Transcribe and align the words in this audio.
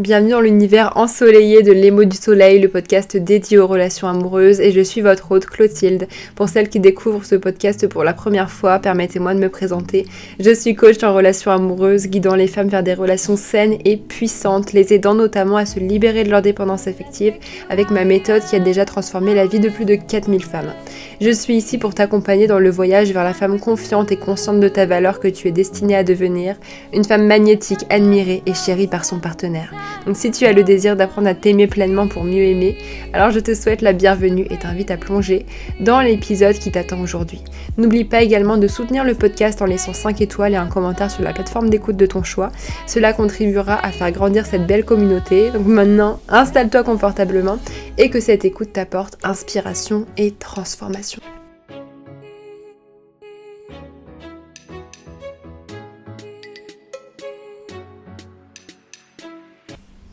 Bienvenue 0.00 0.30
dans 0.30 0.40
l'univers 0.40 0.96
ensoleillé 0.96 1.62
de 1.62 1.72
l'émo 1.72 2.04
du 2.04 2.16
soleil, 2.16 2.58
le 2.58 2.70
podcast 2.70 3.18
dédié 3.18 3.58
aux 3.58 3.66
relations 3.66 4.08
amoureuses 4.08 4.58
et 4.58 4.72
je 4.72 4.80
suis 4.80 5.02
votre 5.02 5.30
hôte 5.30 5.44
Clotilde. 5.44 6.08
Pour 6.36 6.48
celles 6.48 6.70
qui 6.70 6.80
découvrent 6.80 7.26
ce 7.26 7.34
podcast 7.34 7.86
pour 7.86 8.02
la 8.02 8.14
première 8.14 8.50
fois, 8.50 8.78
permettez-moi 8.78 9.34
de 9.34 9.40
me 9.40 9.50
présenter. 9.50 10.06
Je 10.38 10.54
suis 10.54 10.74
coach 10.74 11.04
en 11.04 11.12
relations 11.12 11.50
amoureuses, 11.50 12.06
guidant 12.06 12.34
les 12.34 12.46
femmes 12.46 12.68
vers 12.68 12.82
des 12.82 12.94
relations 12.94 13.36
saines 13.36 13.76
et 13.84 13.98
puissantes, 13.98 14.72
les 14.72 14.94
aidant 14.94 15.12
notamment 15.12 15.58
à 15.58 15.66
se 15.66 15.78
libérer 15.78 16.24
de 16.24 16.30
leur 16.30 16.40
dépendance 16.40 16.86
affective 16.86 17.34
avec 17.68 17.90
ma 17.90 18.06
méthode 18.06 18.42
qui 18.42 18.56
a 18.56 18.60
déjà 18.60 18.86
transformé 18.86 19.34
la 19.34 19.44
vie 19.44 19.60
de 19.60 19.68
plus 19.68 19.84
de 19.84 19.96
4000 19.96 20.42
femmes. 20.42 20.72
Je 21.20 21.28
suis 21.28 21.56
ici 21.56 21.76
pour 21.76 21.92
t'accompagner 21.92 22.46
dans 22.46 22.58
le 22.58 22.70
voyage 22.70 23.12
vers 23.12 23.24
la 23.24 23.34
femme 23.34 23.60
confiante 23.60 24.12
et 24.12 24.16
consciente 24.16 24.60
de 24.60 24.68
ta 24.68 24.86
valeur 24.86 25.20
que 25.20 25.28
tu 25.28 25.48
es 25.48 25.52
destinée 25.52 25.94
à 25.94 26.04
devenir, 26.04 26.56
une 26.94 27.04
femme 27.04 27.26
magnétique, 27.26 27.84
admirée 27.90 28.42
et 28.46 28.54
chérie 28.54 28.86
par 28.86 29.04
son 29.04 29.18
partenaire. 29.18 29.74
Donc 30.06 30.16
si 30.16 30.30
tu 30.30 30.46
as 30.46 30.52
le 30.52 30.62
désir 30.62 30.96
d'apprendre 30.96 31.28
à 31.28 31.34
t'aimer 31.34 31.66
pleinement 31.66 32.08
pour 32.08 32.24
mieux 32.24 32.42
aimer, 32.42 32.76
alors 33.12 33.30
je 33.30 33.40
te 33.40 33.54
souhaite 33.54 33.82
la 33.82 33.92
bienvenue 33.92 34.46
et 34.50 34.58
t'invite 34.58 34.90
à 34.90 34.96
plonger 34.96 35.46
dans 35.80 36.00
l'épisode 36.00 36.56
qui 36.56 36.70
t'attend 36.70 37.00
aujourd'hui. 37.00 37.42
N'oublie 37.76 38.04
pas 38.04 38.22
également 38.22 38.56
de 38.56 38.66
soutenir 38.66 39.04
le 39.04 39.14
podcast 39.14 39.62
en 39.62 39.66
laissant 39.66 39.92
5 39.92 40.20
étoiles 40.20 40.54
et 40.54 40.56
un 40.56 40.66
commentaire 40.66 41.10
sur 41.10 41.22
la 41.22 41.32
plateforme 41.32 41.70
d'écoute 41.70 41.96
de 41.96 42.06
ton 42.06 42.22
choix. 42.22 42.50
Cela 42.86 43.12
contribuera 43.12 43.74
à 43.84 43.90
faire 43.90 44.10
grandir 44.12 44.46
cette 44.46 44.66
belle 44.66 44.84
communauté. 44.84 45.50
Donc 45.50 45.66
maintenant, 45.66 46.20
installe-toi 46.28 46.82
confortablement 46.82 47.58
et 47.98 48.10
que 48.10 48.20
cette 48.20 48.44
écoute 48.44 48.72
t'apporte 48.72 49.18
inspiration 49.22 50.06
et 50.16 50.32
transformation. 50.32 51.20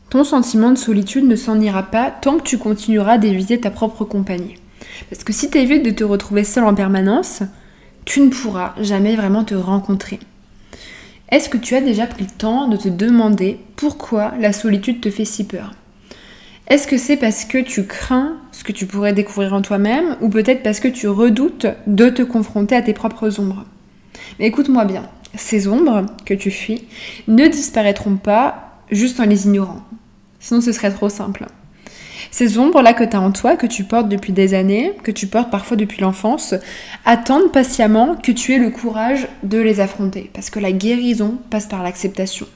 Ton 0.09 0.23
sentiment 0.23 0.71
de 0.71 0.77
solitude 0.77 1.25
ne 1.25 1.35
s'en 1.35 1.59
ira 1.59 1.83
pas 1.83 2.11
tant 2.11 2.37
que 2.37 2.43
tu 2.43 2.57
continueras 2.57 3.17
d'éviter 3.17 3.59
ta 3.59 3.71
propre 3.71 4.05
compagnie. 4.05 4.55
Parce 5.09 5.23
que 5.23 5.33
si 5.33 5.49
tu 5.49 5.57
évites 5.57 5.83
de 5.83 5.91
te 5.91 6.03
retrouver 6.03 6.45
seul 6.45 6.63
en 6.63 6.73
permanence, 6.73 7.43
tu 8.05 8.21
ne 8.21 8.29
pourras 8.29 8.73
jamais 8.79 9.17
vraiment 9.17 9.43
te 9.43 9.53
rencontrer. 9.53 10.19
Est-ce 11.29 11.49
que 11.49 11.57
tu 11.57 11.75
as 11.75 11.81
déjà 11.81 12.07
pris 12.07 12.23
le 12.23 12.29
temps 12.29 12.69
de 12.69 12.77
te 12.77 12.87
demander 12.87 13.59
pourquoi 13.75 14.33
la 14.39 14.53
solitude 14.53 15.01
te 15.01 15.11
fait 15.11 15.25
si 15.25 15.45
peur? 15.45 15.73
Est-ce 16.69 16.87
que 16.87 16.97
c'est 16.97 17.17
parce 17.17 17.43
que 17.43 17.57
tu 17.57 17.85
crains 17.85 18.37
ce 18.53 18.63
que 18.63 18.71
tu 18.71 18.85
pourrais 18.85 19.13
découvrir 19.13 19.53
en 19.53 19.61
toi-même 19.61 20.15
ou 20.21 20.29
peut-être 20.29 20.63
parce 20.63 20.79
que 20.79 20.87
tu 20.87 21.09
redoutes 21.09 21.67
de 21.85 22.09
te 22.09 22.21
confronter 22.21 22.75
à 22.75 22.81
tes 22.81 22.93
propres 22.93 23.41
ombres? 23.41 23.65
Mais 24.39 24.47
écoute-moi 24.47 24.85
bien, 24.85 25.03
ces 25.35 25.67
ombres 25.67 26.05
que 26.25 26.33
tu 26.33 26.49
fuis 26.49 26.87
ne 27.27 27.47
disparaîtront 27.47 28.15
pas 28.15 28.66
juste 28.91 29.19
en 29.19 29.25
les 29.25 29.45
ignorant. 29.45 29.81
Sinon, 30.39 30.61
ce 30.61 30.71
serait 30.71 30.91
trop 30.91 31.09
simple. 31.09 31.45
Ces 32.31 32.57
ombres-là 32.57 32.93
que 32.93 33.03
tu 33.03 33.15
as 33.15 33.21
en 33.21 33.31
toi, 33.31 33.55
que 33.55 33.67
tu 33.67 33.83
portes 33.83 34.09
depuis 34.09 34.33
des 34.33 34.53
années, 34.53 34.93
que 35.03 35.11
tu 35.11 35.27
portes 35.27 35.49
parfois 35.49 35.77
depuis 35.77 36.01
l'enfance, 36.01 36.55
attendent 37.05 37.51
patiemment 37.51 38.15
que 38.15 38.31
tu 38.31 38.53
aies 38.53 38.59
le 38.59 38.69
courage 38.69 39.27
de 39.43 39.59
les 39.59 39.79
affronter. 39.79 40.29
Parce 40.33 40.49
que 40.49 40.59
la 40.59 40.71
guérison 40.71 41.37
passe 41.49 41.67
par 41.67 41.83
l'acceptation. 41.83 42.47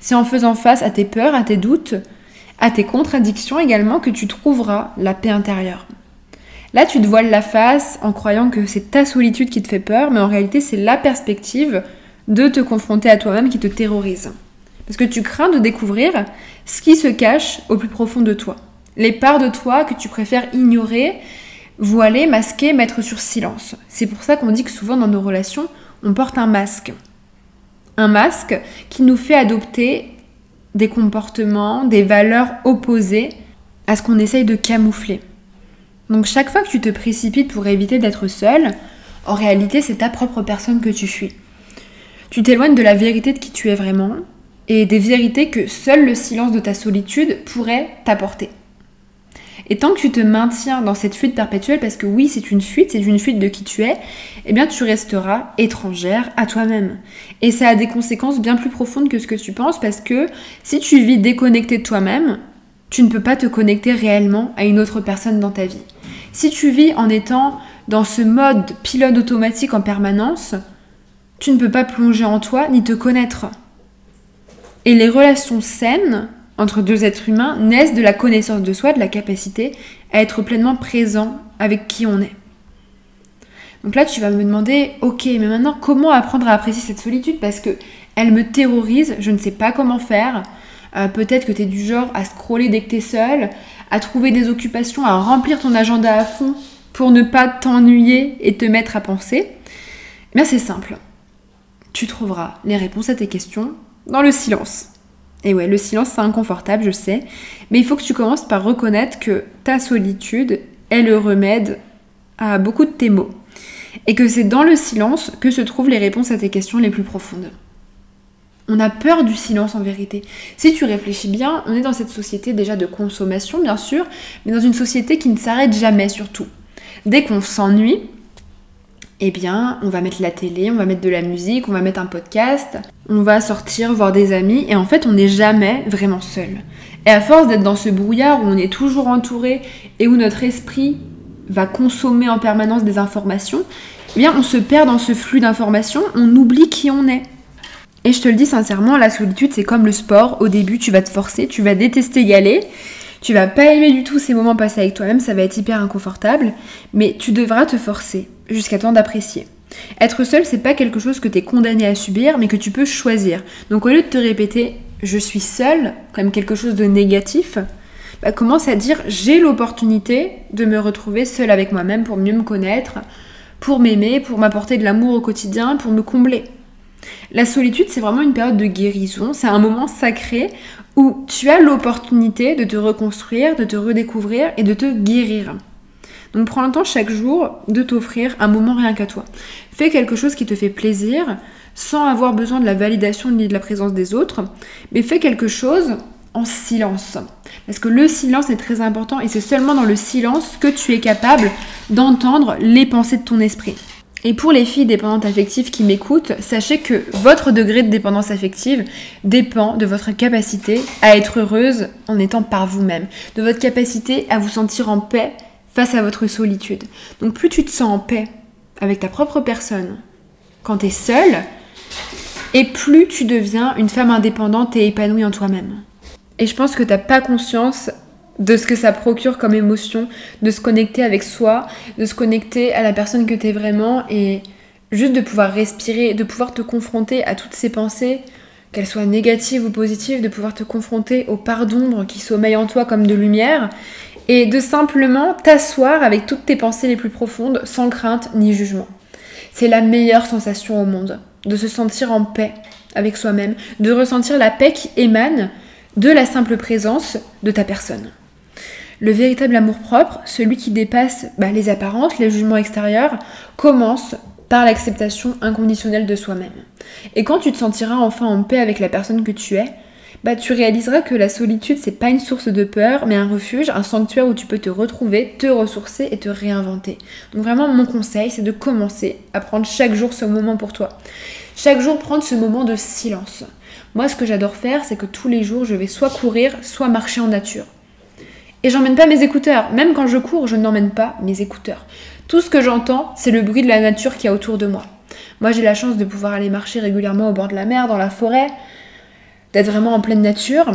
C'est 0.00 0.14
en 0.14 0.24
faisant 0.24 0.54
face 0.54 0.82
à 0.82 0.90
tes 0.90 1.04
peurs, 1.04 1.34
à 1.34 1.44
tes 1.44 1.56
doutes, 1.56 1.94
à 2.58 2.70
tes 2.70 2.84
contradictions 2.84 3.58
également 3.58 4.00
que 4.00 4.10
tu 4.10 4.26
trouveras 4.26 4.92
la 4.96 5.14
paix 5.14 5.30
intérieure. 5.30 5.86
Là, 6.74 6.84
tu 6.84 7.00
te 7.00 7.06
voiles 7.06 7.30
la 7.30 7.42
face 7.42 7.98
en 8.02 8.12
croyant 8.12 8.50
que 8.50 8.66
c'est 8.66 8.90
ta 8.90 9.04
solitude 9.04 9.48
qui 9.48 9.62
te 9.62 9.68
fait 9.68 9.78
peur, 9.78 10.10
mais 10.10 10.20
en 10.20 10.28
réalité, 10.28 10.60
c'est 10.60 10.76
la 10.76 10.96
perspective 10.96 11.82
de 12.26 12.48
te 12.48 12.60
confronter 12.60 13.08
à 13.08 13.16
toi-même 13.16 13.48
qui 13.48 13.58
te 13.58 13.68
terrorise. 13.68 14.32
Parce 14.88 14.96
que 14.96 15.04
tu 15.04 15.22
crains 15.22 15.50
de 15.50 15.58
découvrir 15.58 16.24
ce 16.64 16.80
qui 16.80 16.96
se 16.96 17.08
cache 17.08 17.60
au 17.68 17.76
plus 17.76 17.88
profond 17.88 18.22
de 18.22 18.32
toi. 18.32 18.56
Les 18.96 19.12
parts 19.12 19.38
de 19.38 19.48
toi 19.48 19.84
que 19.84 19.92
tu 19.92 20.08
préfères 20.08 20.48
ignorer, 20.54 21.16
voiler, 21.78 22.26
masquer, 22.26 22.72
mettre 22.72 23.02
sur 23.02 23.20
silence. 23.20 23.76
C'est 23.88 24.06
pour 24.06 24.22
ça 24.22 24.36
qu'on 24.36 24.50
dit 24.50 24.64
que 24.64 24.70
souvent 24.70 24.96
dans 24.96 25.06
nos 25.06 25.20
relations, 25.20 25.68
on 26.02 26.14
porte 26.14 26.38
un 26.38 26.46
masque. 26.46 26.94
Un 27.98 28.08
masque 28.08 28.58
qui 28.88 29.02
nous 29.02 29.18
fait 29.18 29.34
adopter 29.34 30.10
des 30.74 30.88
comportements, 30.88 31.84
des 31.84 32.02
valeurs 32.02 32.48
opposées 32.64 33.28
à 33.86 33.94
ce 33.94 34.02
qu'on 34.02 34.18
essaye 34.18 34.46
de 34.46 34.56
camoufler. 34.56 35.20
Donc 36.08 36.24
chaque 36.24 36.48
fois 36.48 36.62
que 36.62 36.70
tu 36.70 36.80
te 36.80 36.88
précipites 36.88 37.52
pour 37.52 37.66
éviter 37.66 37.98
d'être 37.98 38.26
seul, 38.26 38.72
en 39.26 39.34
réalité 39.34 39.82
c'est 39.82 39.96
ta 39.96 40.08
propre 40.08 40.40
personne 40.40 40.80
que 40.80 40.88
tu 40.88 41.06
fuis. 41.06 41.34
Tu 42.30 42.42
t'éloignes 42.42 42.74
de 42.74 42.82
la 42.82 42.94
vérité 42.94 43.34
de 43.34 43.38
qui 43.38 43.50
tu 43.50 43.68
es 43.68 43.74
vraiment, 43.74 44.16
et 44.68 44.86
des 44.86 44.98
vérités 44.98 45.48
que 45.48 45.66
seul 45.66 46.04
le 46.04 46.14
silence 46.14 46.52
de 46.52 46.60
ta 46.60 46.74
solitude 46.74 47.38
pourrait 47.44 47.88
t'apporter. 48.04 48.50
Et 49.70 49.76
tant 49.76 49.92
que 49.92 50.00
tu 50.00 50.10
te 50.10 50.20
maintiens 50.20 50.80
dans 50.80 50.94
cette 50.94 51.14
fuite 51.14 51.34
perpétuelle, 51.34 51.80
parce 51.80 51.96
que 51.96 52.06
oui, 52.06 52.28
c'est 52.28 52.50
une 52.50 52.60
fuite, 52.60 52.92
c'est 52.92 53.00
une 53.00 53.18
fuite 53.18 53.38
de 53.38 53.48
qui 53.48 53.64
tu 53.64 53.82
es, 53.82 53.96
eh 54.46 54.52
bien 54.52 54.66
tu 54.66 54.84
resteras 54.84 55.52
étrangère 55.58 56.30
à 56.36 56.46
toi-même. 56.46 56.98
Et 57.42 57.50
ça 57.50 57.68
a 57.68 57.74
des 57.74 57.86
conséquences 57.86 58.40
bien 58.40 58.56
plus 58.56 58.70
profondes 58.70 59.08
que 59.08 59.18
ce 59.18 59.26
que 59.26 59.34
tu 59.34 59.52
penses, 59.52 59.80
parce 59.80 60.00
que 60.00 60.26
si 60.62 60.80
tu 60.80 61.00
vis 61.00 61.18
déconnecté 61.18 61.78
de 61.78 61.82
toi-même, 61.82 62.38
tu 62.88 63.02
ne 63.02 63.08
peux 63.08 63.20
pas 63.20 63.36
te 63.36 63.46
connecter 63.46 63.92
réellement 63.92 64.54
à 64.56 64.64
une 64.64 64.78
autre 64.78 65.00
personne 65.00 65.40
dans 65.40 65.50
ta 65.50 65.66
vie. 65.66 65.82
Si 66.32 66.48
tu 66.48 66.70
vis 66.70 66.94
en 66.94 67.10
étant 67.10 67.60
dans 67.88 68.04
ce 68.04 68.22
mode 68.22 68.72
pilote 68.82 69.18
automatique 69.18 69.74
en 69.74 69.82
permanence, 69.82 70.54
tu 71.40 71.50
ne 71.50 71.58
peux 71.58 71.70
pas 71.70 71.84
plonger 71.84 72.24
en 72.24 72.40
toi 72.40 72.68
ni 72.68 72.82
te 72.82 72.92
connaître. 72.92 73.46
Et 74.88 74.94
les 74.94 75.10
relations 75.10 75.60
saines 75.60 76.28
entre 76.56 76.80
deux 76.80 77.04
êtres 77.04 77.28
humains 77.28 77.58
naissent 77.58 77.92
de 77.92 78.00
la 78.00 78.14
connaissance 78.14 78.62
de 78.62 78.72
soi, 78.72 78.94
de 78.94 78.98
la 78.98 79.08
capacité 79.08 79.72
à 80.14 80.22
être 80.22 80.40
pleinement 80.40 80.76
présent 80.76 81.42
avec 81.58 81.88
qui 81.88 82.06
on 82.06 82.22
est. 82.22 82.34
Donc 83.84 83.94
là, 83.94 84.06
tu 84.06 84.22
vas 84.22 84.30
me 84.30 84.42
demander, 84.42 84.92
ok, 85.02 85.26
mais 85.26 85.46
maintenant, 85.46 85.76
comment 85.78 86.10
apprendre 86.10 86.48
à 86.48 86.52
apprécier 86.52 86.80
cette 86.80 87.00
solitude? 87.00 87.38
Parce 87.38 87.60
que 87.60 87.76
elle 88.14 88.32
me 88.32 88.50
terrorise, 88.50 89.14
je 89.18 89.30
ne 89.30 89.36
sais 89.36 89.50
pas 89.50 89.72
comment 89.72 89.98
faire. 89.98 90.42
Euh, 90.96 91.06
peut-être 91.06 91.44
que 91.44 91.52
tu 91.52 91.60
es 91.60 91.66
du 91.66 91.84
genre 91.84 92.10
à 92.14 92.24
scroller 92.24 92.70
dès 92.70 92.80
que 92.80 92.88
tu 92.88 92.96
es 92.96 93.00
seul, 93.02 93.50
à 93.90 94.00
trouver 94.00 94.30
des 94.30 94.48
occupations, 94.48 95.04
à 95.04 95.18
remplir 95.18 95.60
ton 95.60 95.74
agenda 95.74 96.14
à 96.14 96.24
fond 96.24 96.54
pour 96.94 97.10
ne 97.10 97.20
pas 97.20 97.46
t'ennuyer 97.46 98.38
et 98.40 98.56
te 98.56 98.64
mettre 98.64 98.96
à 98.96 99.02
penser. 99.02 99.48
Mais 100.34 100.46
c'est 100.46 100.58
simple. 100.58 100.96
Tu 101.92 102.06
trouveras 102.06 102.54
les 102.64 102.78
réponses 102.78 103.10
à 103.10 103.14
tes 103.14 103.26
questions 103.26 103.74
dans 104.08 104.22
le 104.22 104.32
silence. 104.32 104.88
Et 105.44 105.54
ouais, 105.54 105.68
le 105.68 105.76
silence 105.76 106.10
c'est 106.14 106.20
inconfortable, 106.20 106.84
je 106.84 106.90
sais, 106.90 107.22
mais 107.70 107.78
il 107.78 107.84
faut 107.84 107.96
que 107.96 108.02
tu 108.02 108.14
commences 108.14 108.46
par 108.46 108.64
reconnaître 108.64 109.18
que 109.18 109.44
ta 109.64 109.78
solitude 109.78 110.60
est 110.90 111.02
le 111.02 111.16
remède 111.16 111.78
à 112.38 112.58
beaucoup 112.58 112.84
de 112.84 112.90
tes 112.90 113.10
maux. 113.10 113.30
Et 114.06 114.14
que 114.14 114.28
c'est 114.28 114.44
dans 114.44 114.62
le 114.62 114.76
silence 114.76 115.32
que 115.40 115.50
se 115.50 115.60
trouvent 115.60 115.88
les 115.88 115.98
réponses 115.98 116.30
à 116.30 116.38
tes 116.38 116.50
questions 116.50 116.78
les 116.78 116.90
plus 116.90 117.02
profondes. 117.02 117.50
On 118.68 118.80
a 118.80 118.90
peur 118.90 119.24
du 119.24 119.34
silence 119.34 119.74
en 119.74 119.80
vérité. 119.80 120.22
Si 120.56 120.74
tu 120.74 120.84
réfléchis 120.84 121.28
bien, 121.28 121.64
on 121.66 121.74
est 121.74 121.80
dans 121.80 121.94
cette 121.94 122.10
société 122.10 122.52
déjà 122.52 122.76
de 122.76 122.84
consommation, 122.84 123.62
bien 123.62 123.78
sûr, 123.78 124.06
mais 124.44 124.52
dans 124.52 124.60
une 124.60 124.74
société 124.74 125.18
qui 125.18 125.30
ne 125.30 125.38
s'arrête 125.38 125.72
jamais 125.72 126.10
surtout. 126.10 126.46
Dès 127.06 127.24
qu'on 127.24 127.40
s'ennuie, 127.40 128.02
eh 129.20 129.30
bien, 129.30 129.78
on 129.82 129.88
va 129.88 130.00
mettre 130.00 130.22
la 130.22 130.30
télé, 130.30 130.70
on 130.70 130.76
va 130.76 130.86
mettre 130.86 131.00
de 131.00 131.08
la 131.08 131.22
musique, 131.22 131.68
on 131.68 131.72
va 131.72 131.80
mettre 131.80 132.00
un 132.00 132.06
podcast, 132.06 132.78
on 133.08 133.22
va 133.22 133.40
sortir 133.40 133.92
voir 133.92 134.12
des 134.12 134.32
amis, 134.32 134.64
et 134.68 134.76
en 134.76 134.84
fait, 134.84 135.06
on 135.06 135.12
n'est 135.12 135.28
jamais 135.28 135.84
vraiment 135.88 136.20
seul. 136.20 136.60
Et 137.04 137.10
à 137.10 137.20
force 137.20 137.48
d'être 137.48 137.62
dans 137.62 137.76
ce 137.76 137.88
brouillard 137.88 138.42
où 138.42 138.46
on 138.46 138.56
est 138.56 138.72
toujours 138.72 139.08
entouré 139.08 139.62
et 139.98 140.06
où 140.06 140.16
notre 140.16 140.44
esprit 140.44 140.98
va 141.48 141.66
consommer 141.66 142.28
en 142.28 142.38
permanence 142.38 142.84
des 142.84 142.98
informations, 142.98 143.62
eh 144.16 144.20
bien, 144.20 144.34
on 144.36 144.42
se 144.42 144.56
perd 144.56 144.86
dans 144.86 144.98
ce 144.98 145.14
flux 145.14 145.40
d'informations, 145.40 146.02
on 146.14 146.36
oublie 146.36 146.68
qui 146.68 146.90
on 146.90 147.08
est. 147.08 147.22
Et 148.04 148.12
je 148.12 148.22
te 148.22 148.28
le 148.28 148.34
dis 148.34 148.46
sincèrement, 148.46 148.96
la 148.96 149.10
solitude, 149.10 149.52
c'est 149.52 149.64
comme 149.64 149.84
le 149.84 149.92
sport. 149.92 150.38
Au 150.40 150.48
début, 150.48 150.78
tu 150.78 150.90
vas 150.92 151.02
te 151.02 151.10
forcer, 151.10 151.48
tu 151.48 151.62
vas 151.62 151.74
détester 151.74 152.22
y 152.22 152.34
aller. 152.34 152.60
Tu 153.20 153.34
vas 153.34 153.46
pas 153.46 153.72
aimer 153.72 153.92
du 153.92 154.04
tout 154.04 154.18
ces 154.18 154.34
moments 154.34 154.56
passés 154.56 154.80
avec 154.82 154.94
toi-même, 154.94 155.20
ça 155.20 155.34
va 155.34 155.42
être 155.42 155.56
hyper 155.56 155.80
inconfortable, 155.80 156.52
mais 156.94 157.16
tu 157.18 157.32
devras 157.32 157.66
te 157.66 157.76
forcer 157.76 158.28
jusqu'à 158.48 158.78
temps 158.78 158.92
d'apprécier. 158.92 159.46
Être 160.00 160.24
seul, 160.24 160.44
c'est 160.44 160.62
pas 160.62 160.74
quelque 160.74 161.00
chose 161.00 161.20
que 161.20 161.28
tu 161.28 161.38
es 161.38 161.42
condamné 161.42 161.86
à 161.86 161.94
subir, 161.94 162.38
mais 162.38 162.48
que 162.48 162.56
tu 162.56 162.70
peux 162.70 162.84
choisir. 162.84 163.42
Donc 163.70 163.86
au 163.86 163.88
lieu 163.88 164.02
de 164.02 164.08
te 164.08 164.18
répéter 164.18 164.76
je 165.02 165.18
suis 165.18 165.40
seul 165.40 165.94
comme 166.12 166.30
quelque 166.30 166.54
chose 166.54 166.74
de 166.74 166.84
négatif, 166.84 167.58
bah, 168.22 168.32
commence 168.32 168.68
à 168.68 168.74
dire 168.74 169.00
j'ai 169.06 169.38
l'opportunité 169.38 170.32
de 170.52 170.64
me 170.64 170.78
retrouver 170.78 171.24
seul 171.24 171.50
avec 171.50 171.72
moi-même 171.72 172.04
pour 172.04 172.16
mieux 172.16 172.32
me 172.32 172.42
connaître, 172.42 172.98
pour 173.60 173.78
m'aimer, 173.78 174.20
pour 174.20 174.38
m'apporter 174.38 174.76
de 174.76 174.84
l'amour 174.84 175.14
au 175.14 175.20
quotidien, 175.20 175.76
pour 175.76 175.92
me 175.92 176.02
combler. 176.02 176.44
La 177.30 177.44
solitude, 177.44 177.86
c'est 177.88 178.00
vraiment 178.00 178.22
une 178.22 178.32
période 178.32 178.56
de 178.56 178.66
guérison, 178.66 179.32
c'est 179.32 179.46
un 179.46 179.58
moment 179.60 179.86
sacré 179.86 180.50
où 180.98 181.24
tu 181.28 181.48
as 181.48 181.60
l'opportunité 181.60 182.56
de 182.56 182.64
te 182.64 182.76
reconstruire, 182.76 183.54
de 183.54 183.62
te 183.62 183.76
redécouvrir 183.76 184.50
et 184.56 184.64
de 184.64 184.74
te 184.74 184.92
guérir. 184.92 185.54
Donc 186.32 186.48
prends 186.48 186.66
le 186.66 186.72
temps 186.72 186.82
chaque 186.82 187.08
jour 187.08 187.60
de 187.68 187.84
t'offrir 187.84 188.34
un 188.40 188.48
moment 188.48 188.74
rien 188.74 188.92
qu'à 188.94 189.06
toi. 189.06 189.24
Fais 189.70 189.90
quelque 189.90 190.16
chose 190.16 190.34
qui 190.34 190.44
te 190.44 190.56
fait 190.56 190.70
plaisir 190.70 191.38
sans 191.76 192.04
avoir 192.04 192.34
besoin 192.34 192.58
de 192.58 192.66
la 192.66 192.74
validation 192.74 193.30
ni 193.30 193.46
de 193.46 193.52
la 193.52 193.60
présence 193.60 193.94
des 193.94 194.12
autres, 194.12 194.42
mais 194.90 195.02
fais 195.02 195.20
quelque 195.20 195.46
chose 195.46 195.98
en 196.34 196.44
silence. 196.44 197.16
Parce 197.66 197.78
que 197.78 197.88
le 197.88 198.08
silence 198.08 198.50
est 198.50 198.56
très 198.56 198.80
important 198.80 199.20
et 199.20 199.28
c'est 199.28 199.40
seulement 199.40 199.76
dans 199.76 199.84
le 199.84 199.94
silence 199.94 200.56
que 200.58 200.66
tu 200.66 200.94
es 200.94 201.00
capable 201.00 201.48
d'entendre 201.90 202.56
les 202.58 202.86
pensées 202.86 203.18
de 203.18 203.24
ton 203.24 203.38
esprit. 203.38 203.76
Et 204.24 204.34
pour 204.34 204.50
les 204.50 204.64
filles 204.64 204.86
dépendantes 204.86 205.26
affectives 205.26 205.70
qui 205.70 205.84
m'écoutent, 205.84 206.32
sachez 206.40 206.78
que 206.78 207.04
votre 207.12 207.52
degré 207.52 207.82
de 207.82 207.88
dépendance 207.88 208.30
affective 208.30 208.84
dépend 209.22 209.76
de 209.76 209.86
votre 209.86 210.10
capacité 210.10 210.80
à 211.02 211.16
être 211.16 211.38
heureuse 211.38 211.88
en 212.08 212.18
étant 212.18 212.42
par 212.42 212.66
vous-même, 212.66 213.06
de 213.36 213.42
votre 213.42 213.60
capacité 213.60 214.26
à 214.28 214.38
vous 214.38 214.48
sentir 214.48 214.88
en 214.88 214.98
paix 214.98 215.32
face 215.72 215.94
à 215.94 216.02
votre 216.02 216.26
solitude. 216.26 216.82
Donc 217.20 217.34
plus 217.34 217.48
tu 217.48 217.64
te 217.64 217.70
sens 217.70 217.88
en 217.88 217.98
paix 218.00 218.28
avec 218.80 219.00
ta 219.00 219.08
propre 219.08 219.40
personne 219.40 219.98
quand 220.64 220.78
tu 220.78 220.86
es 220.86 220.90
seule, 220.90 221.44
et 222.54 222.64
plus 222.64 223.06
tu 223.06 223.24
deviens 223.24 223.76
une 223.76 223.88
femme 223.88 224.10
indépendante 224.10 224.74
et 224.76 224.86
épanouie 224.86 225.24
en 225.24 225.30
toi-même. 225.30 225.82
Et 226.38 226.46
je 226.46 226.54
pense 226.54 226.74
que 226.74 226.82
tu 226.82 226.90
n'as 226.90 226.98
pas 226.98 227.20
conscience 227.20 227.90
de 228.38 228.56
ce 228.56 228.66
que 228.66 228.76
ça 228.76 228.92
procure 228.92 229.38
comme 229.38 229.54
émotion, 229.54 230.08
de 230.42 230.50
se 230.50 230.60
connecter 230.60 231.02
avec 231.02 231.22
soi, 231.22 231.66
de 231.98 232.04
se 232.04 232.14
connecter 232.14 232.72
à 232.72 232.82
la 232.82 232.92
personne 232.92 233.26
que 233.26 233.34
tu 233.34 233.48
es 233.48 233.52
vraiment 233.52 234.04
et 234.08 234.42
juste 234.92 235.12
de 235.12 235.20
pouvoir 235.20 235.52
respirer, 235.52 236.14
de 236.14 236.24
pouvoir 236.24 236.54
te 236.54 236.62
confronter 236.62 237.24
à 237.24 237.34
toutes 237.34 237.54
ces 237.54 237.70
pensées, 237.70 238.20
qu'elles 238.72 238.86
soient 238.86 239.06
négatives 239.06 239.64
ou 239.64 239.70
positives, 239.70 240.22
de 240.22 240.28
pouvoir 240.28 240.54
te 240.54 240.62
confronter 240.62 241.26
aux 241.26 241.36
parts 241.36 241.66
d'ombre 241.66 242.04
qui 242.06 242.20
sommeillent 242.20 242.56
en 242.56 242.66
toi 242.66 242.84
comme 242.84 243.06
de 243.06 243.14
lumière 243.14 243.70
et 244.28 244.46
de 244.46 244.60
simplement 244.60 245.34
t'asseoir 245.34 246.02
avec 246.02 246.26
toutes 246.26 246.44
tes 246.44 246.56
pensées 246.56 246.86
les 246.86 246.96
plus 246.96 247.10
profondes 247.10 247.62
sans 247.64 247.88
crainte 247.88 248.30
ni 248.34 248.52
jugement. 248.52 248.86
C'est 249.52 249.68
la 249.68 249.80
meilleure 249.80 250.26
sensation 250.26 250.80
au 250.80 250.84
monde, 250.84 251.18
de 251.46 251.56
se 251.56 251.66
sentir 251.66 252.12
en 252.12 252.24
paix 252.24 252.52
avec 252.94 253.16
soi-même, 253.16 253.54
de 253.80 253.90
ressentir 253.90 254.38
la 254.38 254.50
paix 254.50 254.72
qui 254.72 254.90
émane 254.96 255.50
de 255.96 256.10
la 256.10 256.26
simple 256.26 256.56
présence 256.56 257.16
de 257.42 257.50
ta 257.50 257.64
personne. 257.64 258.10
Le 259.00 259.12
véritable 259.12 259.54
amour-propre, 259.54 260.20
celui 260.24 260.56
qui 260.56 260.70
dépasse 260.70 261.26
bah, 261.38 261.52
les 261.52 261.68
apparences, 261.68 262.18
les 262.18 262.30
jugements 262.30 262.56
extérieurs, 262.56 263.16
commence 263.56 264.16
par 264.48 264.64
l'acceptation 264.64 265.36
inconditionnelle 265.40 266.06
de 266.06 266.16
soi-même. 266.16 266.52
Et 267.14 267.22
quand 267.22 267.38
tu 267.38 267.52
te 267.52 267.58
sentiras 267.58 267.96
enfin 267.96 268.26
en 268.26 268.42
paix 268.42 268.58
avec 268.58 268.80
la 268.80 268.88
personne 268.88 269.22
que 269.22 269.30
tu 269.30 269.56
es, 269.56 269.66
bah, 270.24 270.34
tu 270.34 270.52
réaliseras 270.52 271.02
que 271.02 271.14
la 271.14 271.28
solitude, 271.28 271.78
c'est 271.80 271.92
pas 271.92 272.08
une 272.08 272.18
source 272.18 272.48
de 272.48 272.64
peur, 272.64 273.06
mais 273.06 273.14
un 273.14 273.28
refuge, 273.28 273.70
un 273.70 273.84
sanctuaire 273.84 274.26
où 274.26 274.34
tu 274.34 274.46
peux 274.46 274.58
te 274.58 274.70
retrouver, 274.70 275.36
te 275.38 275.46
ressourcer 275.46 276.08
et 276.10 276.18
te 276.18 276.28
réinventer. 276.28 276.98
Donc 277.32 277.44
vraiment, 277.44 277.68
mon 277.68 277.86
conseil, 277.86 278.30
c'est 278.30 278.42
de 278.42 278.50
commencer 278.50 279.20
à 279.32 279.40
prendre 279.40 279.64
chaque 279.64 279.94
jour 279.94 280.12
ce 280.12 280.24
moment 280.24 280.56
pour 280.56 280.72
toi. 280.72 280.88
Chaque 281.54 281.80
jour, 281.80 281.98
prendre 281.98 282.24
ce 282.24 282.34
moment 282.34 282.64
de 282.64 282.74
silence. 282.74 283.44
Moi, 283.94 284.08
ce 284.08 284.16
que 284.16 284.26
j'adore 284.26 284.56
faire, 284.56 284.84
c'est 284.84 284.96
que 284.96 285.06
tous 285.06 285.28
les 285.28 285.44
jours, 285.44 285.64
je 285.64 285.76
vais 285.76 285.86
soit 285.86 286.10
courir, 286.10 286.52
soit 286.62 286.88
marcher 286.88 287.20
en 287.20 287.28
nature. 287.28 287.66
Et 288.62 288.70
j'emmène 288.70 288.96
pas 288.96 289.06
mes 289.06 289.22
écouteurs. 289.22 289.70
Même 289.72 289.94
quand 289.94 290.06
je 290.06 290.18
cours, 290.18 290.46
je 290.46 290.56
n'emmène 290.56 290.90
pas 290.90 291.16
mes 291.22 291.40
écouteurs. 291.40 291.84
Tout 292.26 292.40
ce 292.40 292.50
que 292.50 292.60
j'entends, 292.60 293.12
c'est 293.16 293.30
le 293.30 293.42
bruit 293.42 293.62
de 293.62 293.68
la 293.68 293.80
nature 293.80 294.16
qui 294.16 294.28
a 294.28 294.32
autour 294.32 294.58
de 294.58 294.66
moi. 294.66 294.84
Moi, 295.40 295.52
j'ai 295.52 295.62
la 295.62 295.74
chance 295.74 295.96
de 295.96 296.04
pouvoir 296.04 296.32
aller 296.32 296.50
marcher 296.50 296.80
régulièrement 296.80 297.30
au 297.30 297.32
bord 297.32 297.48
de 297.48 297.54
la 297.54 297.64
mer, 297.64 297.88
dans 297.88 297.96
la 297.96 298.10
forêt, 298.10 298.48
d'être 299.52 299.70
vraiment 299.70 299.94
en 299.94 300.00
pleine 300.00 300.22
nature. 300.22 300.66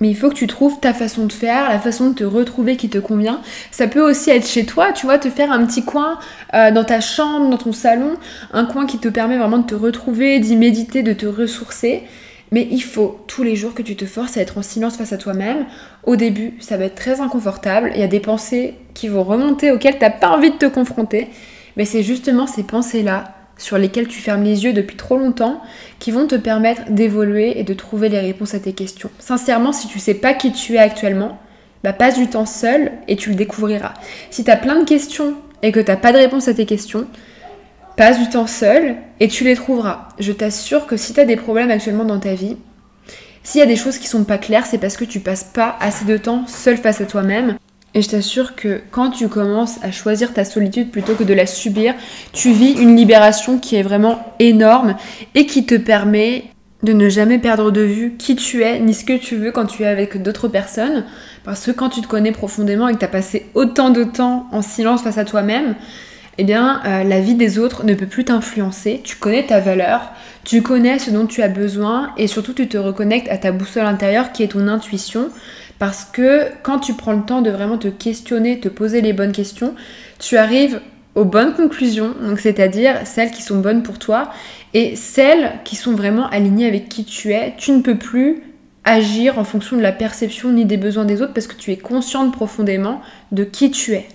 Mais 0.00 0.08
il 0.08 0.16
faut 0.16 0.30
que 0.30 0.34
tu 0.34 0.46
trouves 0.46 0.80
ta 0.80 0.94
façon 0.94 1.26
de 1.26 1.32
faire, 1.32 1.68
la 1.68 1.78
façon 1.78 2.10
de 2.10 2.14
te 2.14 2.24
retrouver 2.24 2.76
qui 2.76 2.88
te 2.88 2.96
convient. 2.96 3.40
Ça 3.70 3.86
peut 3.86 4.00
aussi 4.00 4.30
être 4.30 4.46
chez 4.46 4.64
toi, 4.64 4.92
tu 4.92 5.04
vois, 5.04 5.18
te 5.18 5.28
faire 5.28 5.52
un 5.52 5.66
petit 5.66 5.84
coin 5.84 6.18
euh, 6.54 6.70
dans 6.70 6.84
ta 6.84 7.00
chambre, 7.00 7.50
dans 7.50 7.58
ton 7.58 7.72
salon, 7.72 8.16
un 8.54 8.64
coin 8.64 8.86
qui 8.86 8.98
te 8.98 9.08
permet 9.08 9.36
vraiment 9.36 9.58
de 9.58 9.66
te 9.66 9.74
retrouver, 9.74 10.38
d'y 10.38 10.56
méditer, 10.56 11.02
de 11.02 11.12
te 11.12 11.26
ressourcer. 11.26 12.04
Mais 12.52 12.66
il 12.70 12.82
faut 12.82 13.20
tous 13.26 13.42
les 13.42 13.54
jours 13.56 13.74
que 13.74 13.82
tu 13.82 13.96
te 13.96 14.04
forces 14.06 14.36
à 14.36 14.40
être 14.40 14.58
en 14.58 14.62
silence 14.62 14.96
face 14.96 15.12
à 15.12 15.18
toi-même. 15.18 15.66
Au 16.04 16.16
début, 16.16 16.54
ça 16.60 16.76
va 16.76 16.84
être 16.86 16.96
très 16.96 17.20
inconfortable. 17.20 17.92
Il 17.94 18.00
y 18.00 18.04
a 18.04 18.08
des 18.08 18.20
pensées 18.20 18.74
qui 18.94 19.08
vont 19.08 19.22
remonter 19.22 19.70
auxquelles 19.70 19.98
tu 19.98 20.04
n'as 20.04 20.10
pas 20.10 20.30
envie 20.30 20.50
de 20.50 20.56
te 20.56 20.66
confronter. 20.66 21.28
Mais 21.76 21.84
c'est 21.84 22.02
justement 22.02 22.46
ces 22.46 22.64
pensées-là 22.64 23.34
sur 23.56 23.78
lesquelles 23.78 24.08
tu 24.08 24.20
fermes 24.20 24.42
les 24.42 24.64
yeux 24.64 24.72
depuis 24.72 24.96
trop 24.96 25.16
longtemps 25.16 25.60
qui 25.98 26.10
vont 26.10 26.26
te 26.26 26.34
permettre 26.34 26.90
d'évoluer 26.90 27.60
et 27.60 27.62
de 27.62 27.74
trouver 27.74 28.08
les 28.08 28.20
réponses 28.20 28.54
à 28.54 28.58
tes 28.58 28.72
questions. 28.72 29.10
Sincèrement, 29.18 29.72
si 29.72 29.86
tu 29.86 29.98
sais 29.98 30.14
pas 30.14 30.34
qui 30.34 30.50
tu 30.52 30.74
es 30.74 30.78
actuellement, 30.78 31.38
bah 31.84 31.92
passe 31.92 32.18
du 32.18 32.26
temps 32.26 32.46
seul 32.46 32.92
et 33.06 33.16
tu 33.16 33.30
le 33.30 33.36
découvriras. 33.36 33.94
Si 34.30 34.44
tu 34.44 34.50
as 34.50 34.56
plein 34.56 34.80
de 34.80 34.84
questions 34.84 35.34
et 35.62 35.72
que 35.72 35.80
tu 35.80 35.90
n'as 35.90 35.96
pas 35.96 36.12
de 36.12 36.18
réponse 36.18 36.48
à 36.48 36.54
tes 36.54 36.66
questions, 36.66 37.06
passe 38.00 38.18
du 38.18 38.30
temps 38.30 38.46
seul 38.46 38.96
et 39.20 39.28
tu 39.28 39.44
les 39.44 39.54
trouveras. 39.54 40.08
Je 40.18 40.32
t'assure 40.32 40.86
que 40.86 40.96
si 40.96 41.12
tu 41.12 41.20
as 41.20 41.26
des 41.26 41.36
problèmes 41.36 41.70
actuellement 41.70 42.06
dans 42.06 42.18
ta 42.18 42.32
vie, 42.32 42.56
s'il 43.42 43.58
y 43.58 43.62
a 43.62 43.66
des 43.66 43.76
choses 43.76 43.98
qui 43.98 44.08
sont 44.08 44.24
pas 44.24 44.38
claires, 44.38 44.64
c'est 44.64 44.78
parce 44.78 44.96
que 44.96 45.04
tu 45.04 45.20
passes 45.20 45.44
pas 45.44 45.76
assez 45.80 46.06
de 46.06 46.16
temps 46.16 46.46
seul 46.46 46.78
face 46.78 47.02
à 47.02 47.04
toi-même. 47.04 47.56
Et 47.92 48.00
je 48.00 48.08
t'assure 48.08 48.56
que 48.56 48.80
quand 48.90 49.10
tu 49.10 49.28
commences 49.28 49.84
à 49.84 49.92
choisir 49.92 50.32
ta 50.32 50.46
solitude 50.46 50.90
plutôt 50.90 51.14
que 51.14 51.24
de 51.24 51.34
la 51.34 51.44
subir, 51.44 51.92
tu 52.32 52.52
vis 52.52 52.72
une 52.72 52.96
libération 52.96 53.58
qui 53.58 53.76
est 53.76 53.82
vraiment 53.82 54.34
énorme 54.38 54.96
et 55.34 55.44
qui 55.44 55.66
te 55.66 55.74
permet 55.74 56.44
de 56.82 56.94
ne 56.94 57.10
jamais 57.10 57.38
perdre 57.38 57.70
de 57.70 57.82
vue 57.82 58.14
qui 58.16 58.34
tu 58.34 58.62
es 58.62 58.80
ni 58.80 58.94
ce 58.94 59.04
que 59.04 59.18
tu 59.18 59.36
veux 59.36 59.52
quand 59.52 59.66
tu 59.66 59.82
es 59.82 59.86
avec 59.86 60.22
d'autres 60.22 60.48
personnes. 60.48 61.04
Parce 61.44 61.66
que 61.66 61.70
quand 61.70 61.90
tu 61.90 62.00
te 62.00 62.06
connais 62.06 62.32
profondément 62.32 62.88
et 62.88 62.94
que 62.94 62.98
tu 62.98 63.04
as 63.04 63.08
passé 63.08 63.50
autant 63.52 63.90
de 63.90 64.04
temps 64.04 64.46
en 64.52 64.62
silence 64.62 65.02
face 65.02 65.18
à 65.18 65.26
toi-même, 65.26 65.74
eh 66.38 66.44
bien, 66.44 66.80
euh, 66.86 67.04
la 67.04 67.20
vie 67.20 67.34
des 67.34 67.58
autres 67.58 67.84
ne 67.84 67.94
peut 67.94 68.06
plus 68.06 68.24
t'influencer. 68.24 69.00
Tu 69.04 69.16
connais 69.16 69.46
ta 69.46 69.60
valeur, 69.60 70.12
tu 70.44 70.62
connais 70.62 70.98
ce 70.98 71.10
dont 71.10 71.26
tu 71.26 71.42
as 71.42 71.48
besoin 71.48 72.12
et 72.16 72.26
surtout 72.26 72.54
tu 72.54 72.68
te 72.68 72.78
reconnectes 72.78 73.28
à 73.28 73.36
ta 73.36 73.52
boussole 73.52 73.86
intérieure 73.86 74.32
qui 74.32 74.42
est 74.42 74.48
ton 74.48 74.68
intuition. 74.68 75.28
Parce 75.78 76.04
que 76.04 76.46
quand 76.62 76.78
tu 76.78 76.94
prends 76.94 77.12
le 77.12 77.22
temps 77.22 77.42
de 77.42 77.50
vraiment 77.50 77.78
te 77.78 77.88
questionner, 77.88 78.60
te 78.60 78.68
poser 78.68 79.00
les 79.00 79.12
bonnes 79.12 79.32
questions, 79.32 79.74
tu 80.18 80.36
arrives 80.36 80.80
aux 81.14 81.24
bonnes 81.24 81.54
conclusions, 81.54 82.14
c'est-à-dire 82.38 83.00
celles 83.04 83.30
qui 83.30 83.42
sont 83.42 83.58
bonnes 83.58 83.82
pour 83.82 83.98
toi 83.98 84.30
et 84.74 84.94
celles 84.94 85.54
qui 85.64 85.76
sont 85.76 85.92
vraiment 85.92 86.28
alignées 86.28 86.66
avec 86.66 86.88
qui 86.88 87.04
tu 87.04 87.32
es. 87.32 87.54
Tu 87.58 87.72
ne 87.72 87.80
peux 87.80 87.96
plus 87.96 88.42
agir 88.84 89.38
en 89.38 89.44
fonction 89.44 89.76
de 89.76 89.82
la 89.82 89.92
perception 89.92 90.52
ni 90.52 90.64
des 90.64 90.76
besoins 90.76 91.04
des 91.04 91.20
autres 91.22 91.34
parce 91.34 91.46
que 91.46 91.56
tu 91.56 91.72
es 91.72 91.76
consciente 91.76 92.32
profondément 92.32 93.00
de 93.32 93.44
qui 93.44 93.70
tu 93.70 93.94
es. 93.94 94.06